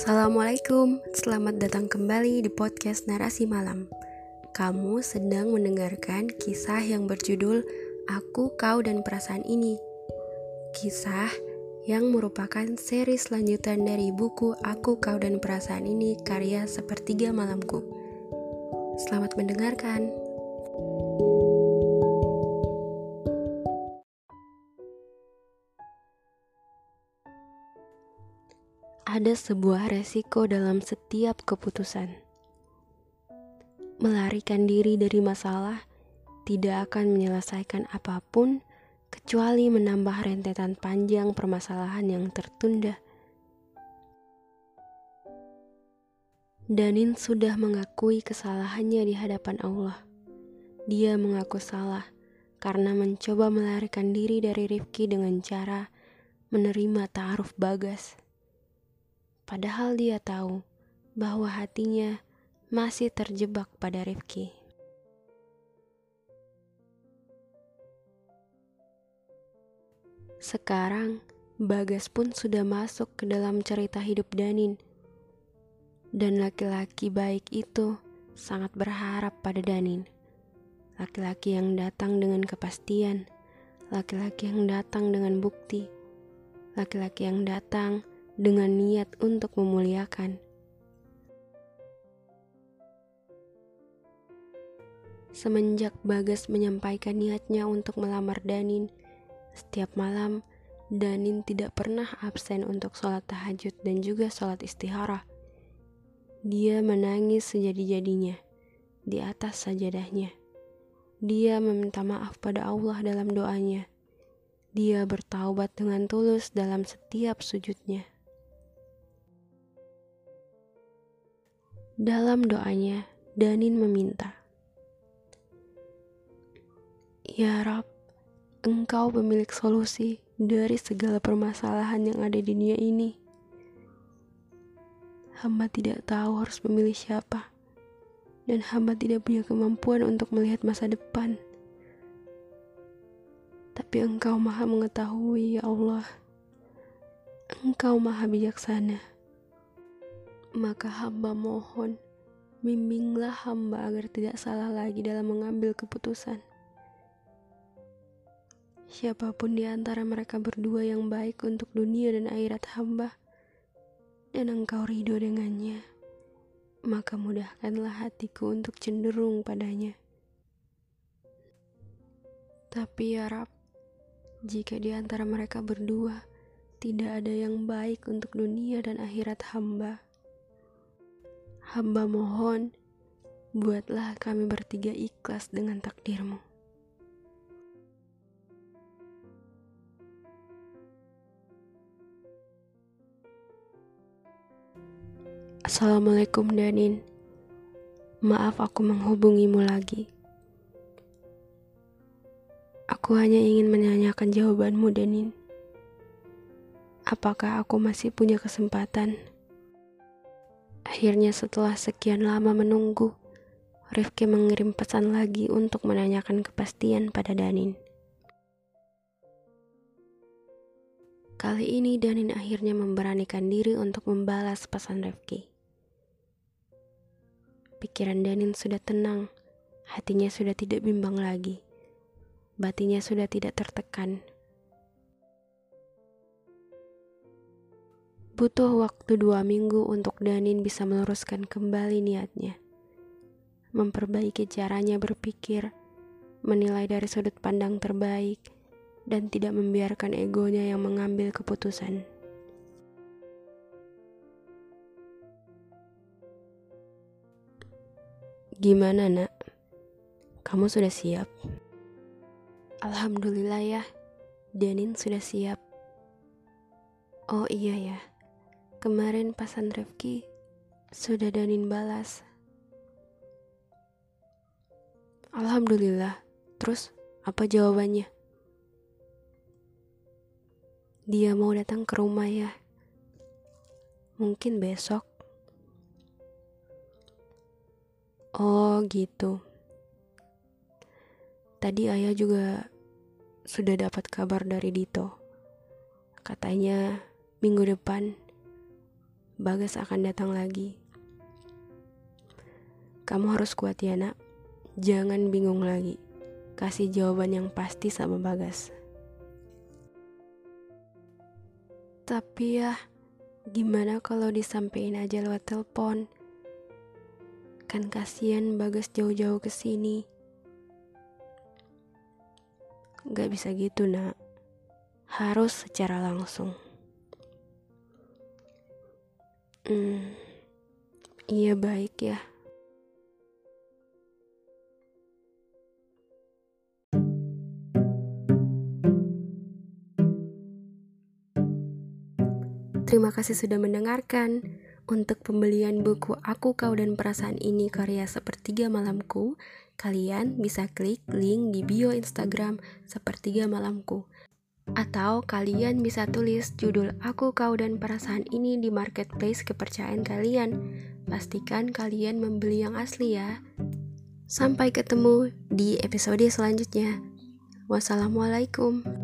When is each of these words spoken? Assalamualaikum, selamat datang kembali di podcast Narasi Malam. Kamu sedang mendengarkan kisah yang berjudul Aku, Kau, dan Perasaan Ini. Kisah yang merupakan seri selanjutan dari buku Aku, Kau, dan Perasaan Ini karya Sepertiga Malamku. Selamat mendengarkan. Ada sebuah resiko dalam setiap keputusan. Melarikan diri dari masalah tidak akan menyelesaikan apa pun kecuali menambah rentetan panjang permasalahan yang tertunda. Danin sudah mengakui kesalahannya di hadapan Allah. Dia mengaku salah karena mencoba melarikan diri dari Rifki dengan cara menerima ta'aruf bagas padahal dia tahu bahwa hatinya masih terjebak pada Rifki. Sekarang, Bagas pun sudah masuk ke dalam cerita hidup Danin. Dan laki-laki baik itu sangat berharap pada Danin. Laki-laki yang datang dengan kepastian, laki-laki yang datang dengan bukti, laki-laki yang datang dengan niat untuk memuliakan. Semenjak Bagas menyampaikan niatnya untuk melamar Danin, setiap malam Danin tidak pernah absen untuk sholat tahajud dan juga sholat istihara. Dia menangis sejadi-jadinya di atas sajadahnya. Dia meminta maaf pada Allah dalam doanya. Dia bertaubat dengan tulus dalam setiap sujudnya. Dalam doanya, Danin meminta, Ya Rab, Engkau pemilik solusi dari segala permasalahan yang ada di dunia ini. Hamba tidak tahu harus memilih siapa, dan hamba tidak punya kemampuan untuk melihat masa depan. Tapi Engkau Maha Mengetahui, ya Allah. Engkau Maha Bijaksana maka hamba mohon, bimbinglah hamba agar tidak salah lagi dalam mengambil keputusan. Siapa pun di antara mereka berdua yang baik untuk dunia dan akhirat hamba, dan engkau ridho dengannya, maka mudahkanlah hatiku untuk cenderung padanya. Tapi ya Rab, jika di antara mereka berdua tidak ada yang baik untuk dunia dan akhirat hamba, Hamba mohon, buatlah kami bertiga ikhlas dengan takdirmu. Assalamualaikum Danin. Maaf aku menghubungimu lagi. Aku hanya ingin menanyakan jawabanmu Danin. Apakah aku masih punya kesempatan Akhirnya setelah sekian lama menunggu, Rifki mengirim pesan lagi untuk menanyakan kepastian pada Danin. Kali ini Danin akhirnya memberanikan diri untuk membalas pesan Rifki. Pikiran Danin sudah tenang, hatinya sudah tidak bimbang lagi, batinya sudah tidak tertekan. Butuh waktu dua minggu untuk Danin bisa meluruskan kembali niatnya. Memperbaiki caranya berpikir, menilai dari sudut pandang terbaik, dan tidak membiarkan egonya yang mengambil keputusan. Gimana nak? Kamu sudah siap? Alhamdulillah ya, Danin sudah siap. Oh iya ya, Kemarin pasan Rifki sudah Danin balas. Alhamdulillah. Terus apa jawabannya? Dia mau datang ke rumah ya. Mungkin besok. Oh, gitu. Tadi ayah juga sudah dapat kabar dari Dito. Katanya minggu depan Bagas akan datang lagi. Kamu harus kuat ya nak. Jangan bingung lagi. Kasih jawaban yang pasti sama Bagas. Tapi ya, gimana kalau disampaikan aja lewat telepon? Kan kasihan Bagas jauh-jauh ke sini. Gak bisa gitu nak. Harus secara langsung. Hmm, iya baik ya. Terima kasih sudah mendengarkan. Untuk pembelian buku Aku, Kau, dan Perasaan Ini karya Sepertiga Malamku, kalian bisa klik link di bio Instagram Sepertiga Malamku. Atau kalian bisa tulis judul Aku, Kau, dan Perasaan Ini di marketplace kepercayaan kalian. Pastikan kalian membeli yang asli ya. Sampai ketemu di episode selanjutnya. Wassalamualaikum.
Assalamualaikum, 0.00 0.96
selamat 1.12 1.60
datang 1.60 1.84
kembali 1.84 2.40
di 2.40 2.48
podcast 2.48 3.04
Narasi 3.04 3.44
Malam. 3.44 3.84
Kamu 4.56 5.04
sedang 5.04 5.52
mendengarkan 5.52 6.32
kisah 6.40 6.80
yang 6.80 7.04
berjudul 7.04 7.60
Aku, 8.08 8.48
Kau, 8.56 8.80
dan 8.80 9.04
Perasaan 9.04 9.44
Ini. 9.44 9.76
Kisah 10.72 11.28
yang 11.84 12.16
merupakan 12.16 12.64
seri 12.80 13.20
selanjutan 13.20 13.84
dari 13.84 14.08
buku 14.08 14.56
Aku, 14.64 14.96
Kau, 14.96 15.20
dan 15.20 15.36
Perasaan 15.36 15.84
Ini 15.84 16.16
karya 16.24 16.64
Sepertiga 16.64 17.28
Malamku. 17.36 17.84
Selamat 19.04 19.36
mendengarkan. 19.36 20.08
Ada 29.10 29.34
sebuah 29.34 29.90
resiko 29.90 30.46
dalam 30.46 30.78
setiap 30.78 31.42
keputusan. 31.42 32.14
Melarikan 33.98 34.70
diri 34.70 34.94
dari 34.94 35.18
masalah 35.18 35.82
tidak 36.46 36.86
akan 36.86 37.18
menyelesaikan 37.18 37.90
apa 37.90 38.22
pun 38.30 38.62
kecuali 39.10 39.66
menambah 39.66 40.14
rentetan 40.14 40.78
panjang 40.78 41.34
permasalahan 41.34 42.06
yang 42.06 42.30
tertunda. 42.30 43.02
Danin 46.70 47.18
sudah 47.18 47.58
mengakui 47.58 48.22
kesalahannya 48.22 49.10
di 49.10 49.18
hadapan 49.18 49.58
Allah. 49.66 50.06
Dia 50.86 51.18
mengaku 51.18 51.58
salah 51.58 52.06
karena 52.62 52.94
mencoba 52.94 53.50
melarikan 53.50 54.14
diri 54.14 54.38
dari 54.38 54.70
Rifki 54.70 55.10
dengan 55.10 55.42
cara 55.42 55.90
menerima 56.54 57.10
ta'aruf 57.10 57.58
bagas 57.58 58.29
padahal 59.50 59.98
dia 59.98 60.22
tahu 60.22 60.62
bahwa 61.18 61.50
hatinya 61.50 62.22
masih 62.70 63.10
terjebak 63.10 63.66
pada 63.82 64.06
Rifki. 64.06 64.54
Sekarang, 70.38 71.18
Bagas 71.60 72.08
pun 72.08 72.32
sudah 72.32 72.64
masuk 72.64 73.20
ke 73.20 73.28
dalam 73.28 73.60
cerita 73.60 74.00
hidup 74.00 74.32
Danin. 74.32 74.80
Dan 76.08 76.40
laki-laki 76.40 77.12
baik 77.12 77.52
itu 77.52 78.00
sangat 78.32 78.72
berharap 78.72 79.36
pada 79.44 79.60
Danin. 79.60 80.08
Laki-laki 80.96 81.60
yang 81.60 81.76
datang 81.76 82.16
dengan 82.16 82.40
kepastian, 82.40 83.28
laki-laki 83.92 84.48
yang 84.48 84.72
datang 84.72 85.12
dengan 85.12 85.44
bukti, 85.44 85.84
laki-laki 86.80 87.28
yang 87.28 87.44
datang 87.44 88.08
dengan 88.36 88.70
niat 88.74 89.14
untuk 89.22 89.54
memuliakan. 89.56 90.38
Semenjak 95.30 95.94
Bagas 96.02 96.50
menyampaikan 96.50 97.14
niatnya 97.14 97.64
untuk 97.70 98.02
melamar 98.02 98.42
Danin, 98.42 98.90
setiap 99.54 99.94
malam 99.94 100.42
Danin 100.90 101.46
tidak 101.46 101.78
pernah 101.78 102.10
absen 102.18 102.66
untuk 102.66 102.98
sholat 102.98 103.22
tahajud 103.30 103.70
dan 103.86 104.02
juga 104.02 104.26
sholat 104.26 104.58
istihara. 104.66 105.22
Dia 106.42 106.82
menangis 106.82 107.46
sejadi-jadinya 107.54 108.34
di 109.06 109.22
atas 109.22 109.70
sajadahnya. 109.70 110.34
Dia 111.22 111.62
meminta 111.62 112.02
maaf 112.02 112.42
pada 112.42 112.66
Allah 112.66 113.06
dalam 113.06 113.30
doanya. 113.30 113.86
Dia 114.74 115.06
bertaubat 115.06 115.78
dengan 115.78 116.10
tulus 116.10 116.50
dalam 116.50 116.82
setiap 116.82 117.38
sujudnya. 117.38 118.09
Dalam 122.00 122.48
doanya, 122.48 123.04
Danin 123.36 123.76
meminta, 123.76 124.32
Ya 127.28 127.60
Rab, 127.60 127.84
Engkau 128.64 129.12
pemilik 129.12 129.52
solusi 129.52 130.16
dari 130.40 130.80
segala 130.80 131.20
permasalahan 131.20 132.08
yang 132.08 132.24
ada 132.24 132.40
di 132.40 132.56
dunia 132.56 132.72
ini. 132.80 133.20
Hamba 135.44 135.68
tidak 135.68 136.08
tahu 136.08 136.40
harus 136.40 136.64
memilih 136.64 136.96
siapa, 136.96 137.52
dan 138.48 138.64
hamba 138.72 138.96
tidak 138.96 139.28
punya 139.28 139.44
kemampuan 139.44 140.00
untuk 140.00 140.32
melihat 140.32 140.64
masa 140.64 140.88
depan. 140.88 141.36
Tapi 143.76 144.08
Engkau 144.08 144.40
Maha 144.40 144.64
Mengetahui, 144.64 145.60
ya 145.60 145.68
Allah. 145.68 146.08
Engkau 147.60 148.00
Maha 148.00 148.24
Bijaksana 148.24 149.09
maka 150.50 150.90
hamba 150.90 151.30
mohon, 151.30 151.94
bimbinglah 152.60 153.32
hamba 153.32 153.86
agar 153.86 154.10
tidak 154.10 154.36
salah 154.36 154.68
lagi 154.68 155.00
dalam 155.00 155.30
mengambil 155.30 155.72
keputusan. 155.72 156.42
Siapa 158.90 159.30
pun 159.30 159.54
di 159.54 159.62
antara 159.70 160.02
mereka 160.02 160.42
berdua 160.42 160.82
yang 160.82 161.06
baik 161.06 161.46
untuk 161.46 161.70
dunia 161.70 162.10
dan 162.10 162.26
akhirat 162.26 162.74
hamba, 162.74 163.14
dan 164.34 164.50
engkau 164.50 164.82
ridho 164.82 165.14
dengannya, 165.14 165.78
maka 166.82 167.14
mudahkanlah 167.14 168.02
hatiku 168.02 168.50
untuk 168.50 168.82
cenderung 168.82 169.46
padanya. 169.46 169.94
Tapi 172.70 173.18
ya 173.18 173.30
Rab, 173.30 173.50
jika 174.42 174.78
di 174.78 174.90
antara 174.90 175.22
mereka 175.22 175.62
berdua 175.62 176.22
tidak 176.80 177.22
ada 177.22 177.34
yang 177.34 177.68
baik 177.68 178.08
untuk 178.08 178.32
dunia 178.34 178.80
dan 178.80 178.98
akhirat 178.98 179.54
hamba, 179.54 180.00
Hamba 181.70 182.02
mohon, 182.02 182.74
buatlah 183.54 184.18
kami 184.18 184.50
bertiga 184.50 184.90
ikhlas 184.90 185.54
dengan 185.54 185.78
takdirmu. 185.78 186.42
Assalamualaikum 195.62 196.50
Danin. 196.50 197.06
Maaf 198.18 198.58
aku 198.58 198.82
menghubungimu 198.90 199.62
lagi. 199.62 200.10
Aku 202.90 203.14
hanya 203.14 203.38
ingin 203.38 203.70
menanyakan 203.70 204.34
jawabanmu 204.34 204.90
Danin. 204.90 205.30
Apakah 207.06 207.62
aku 207.62 207.78
masih 207.78 208.10
punya 208.10 208.42
kesempatan 208.42 209.14
Akhirnya 211.00 211.32
setelah 211.32 211.80
sekian 211.80 212.28
lama 212.28 212.52
menunggu, 212.52 213.16
Rifki 213.88 214.28
mengirim 214.28 214.76
pesan 214.76 215.16
lagi 215.16 215.48
untuk 215.48 215.88
menanyakan 215.88 216.44
kepastian 216.44 217.08
pada 217.08 217.32
Danin. 217.32 217.72
Kali 221.40 221.64
ini 221.72 221.96
Danin 221.96 222.28
akhirnya 222.36 222.76
memberanikan 222.76 223.48
diri 223.48 223.80
untuk 223.80 224.12
membalas 224.12 224.68
pesan 224.68 225.00
Rifki. 225.00 225.48
Pikiran 227.80 228.20
Danin 228.20 228.52
sudah 228.52 228.76
tenang, 228.76 229.32
hatinya 229.88 230.28
sudah 230.28 230.52
tidak 230.52 230.84
bimbang 230.84 231.16
lagi, 231.16 231.64
batinya 232.60 233.00
sudah 233.00 233.24
tidak 233.24 233.56
tertekan. 233.56 234.20
Butuh 238.40 238.72
waktu 238.72 239.20
dua 239.20 239.44
minggu 239.44 239.84
untuk 239.84 240.16
Danin 240.16 240.64
bisa 240.64 240.88
meluruskan 240.88 241.44
kembali 241.44 242.00
niatnya. 242.00 242.56
Memperbaiki 243.76 244.48
caranya 244.48 244.96
berpikir, 244.96 245.76
menilai 246.40 246.88
dari 246.88 247.04
sudut 247.04 247.36
pandang 247.36 247.76
terbaik, 247.76 248.40
dan 249.04 249.28
tidak 249.28 249.52
membiarkan 249.52 250.16
egonya 250.16 250.72
yang 250.72 250.80
mengambil 250.80 251.36
keputusan. 251.36 252.00
Gimana 258.56 259.12
nak? 259.12 259.36
Kamu 260.48 260.64
sudah 260.72 260.88
siap? 260.88 261.28
Alhamdulillah 262.80 263.60
ya, 263.60 263.82
Danin 264.56 264.96
sudah 264.96 265.20
siap. 265.20 265.60
Oh 267.28 267.44
iya 267.52 267.76
ya, 267.76 268.00
Kemarin 268.80 269.36
pasan 269.36 269.68
Rifki 269.68 270.24
sudah 270.88 271.28
Danin 271.28 271.68
balas. 271.68 272.24
Alhamdulillah. 275.36 276.16
Terus 276.56 276.88
apa 277.20 277.44
jawabannya? 277.44 278.08
Dia 281.04 281.36
mau 281.36 281.52
datang 281.52 281.84
ke 281.84 281.92
rumah 282.00 282.24
ya. 282.24 282.48
Mungkin 284.16 284.56
besok. 284.64 285.04
Oh, 288.32 288.80
gitu. 288.88 289.44
Tadi 291.60 291.92
ayah 291.92 292.16
juga 292.16 292.64
sudah 293.44 293.76
dapat 293.76 294.08
kabar 294.08 294.40
dari 294.48 294.72
Dito. 294.72 295.20
Katanya 296.24 296.96
minggu 297.44 297.76
depan 297.76 298.29
Bagas 299.40 299.80
akan 299.80 300.04
datang 300.04 300.36
lagi. 300.36 300.76
Kamu 303.08 303.32
harus 303.32 303.56
kuat 303.56 303.80
ya 303.80 303.96
nak. 303.96 304.12
Jangan 304.76 305.32
bingung 305.32 305.64
lagi. 305.64 305.96
Kasih 306.60 306.92
jawaban 306.92 307.32
yang 307.32 307.48
pasti 307.48 307.88
sama 307.88 308.20
Bagas. 308.20 308.68
Tapi 312.04 312.60
ya, 312.60 312.76
gimana 313.48 314.04
kalau 314.04 314.28
disampaikan 314.28 315.08
aja 315.08 315.24
lewat 315.24 315.48
telepon? 315.48 316.04
Kan 317.64 317.88
kasihan 317.88 318.60
Bagas 318.60 318.92
jauh-jauh 318.92 319.40
ke 319.40 319.48
sini. 319.48 320.04
Gak 323.08 323.32
bisa 323.32 323.56
gitu 323.56 323.88
nak. 323.88 324.20
Harus 325.08 325.64
secara 325.64 325.96
langsung. 325.96 326.52
Hmm, 329.70 330.02
iya 331.30 331.54
baik 331.54 331.94
ya. 332.02 332.18
Terima 342.90 343.14
kasih 343.14 343.38
sudah 343.38 343.62
mendengarkan. 343.62 344.58
Untuk 344.90 345.22
pembelian 345.22 345.86
buku 345.86 346.18
Aku, 346.18 346.58
Kau, 346.58 346.74
dan 346.74 346.98
Perasaan 346.98 347.38
Ini 347.38 347.70
karya 347.70 348.10
Sepertiga 348.10 348.66
Malamku, 348.66 349.38
kalian 349.78 350.42
bisa 350.42 350.66
klik 350.66 350.98
link 351.06 351.54
di 351.54 351.62
bio 351.62 351.94
Instagram 351.94 352.58
Sepertiga 352.90 353.46
Malamku. 353.46 354.10
Atau 354.78 355.24
kalian 355.24 355.82
bisa 355.82 356.06
tulis 356.06 356.52
judul 356.54 356.94
Aku, 357.02 357.32
Kau, 357.32 357.56
dan 357.56 357.80
Perasaan 357.80 358.28
Ini 358.28 358.60
di 358.60 358.68
marketplace 358.68 359.42
kepercayaan 359.42 360.04
kalian. 360.06 360.50
Pastikan 361.08 361.72
kalian 361.74 362.22
membeli 362.22 362.62
yang 362.62 362.78
asli 362.78 363.18
ya. 363.18 363.42
Sampai 364.30 364.70
ketemu 364.70 365.34
di 365.50 365.80
episode 365.82 366.22
selanjutnya. 366.30 367.02
Wassalamualaikum. 367.66 368.99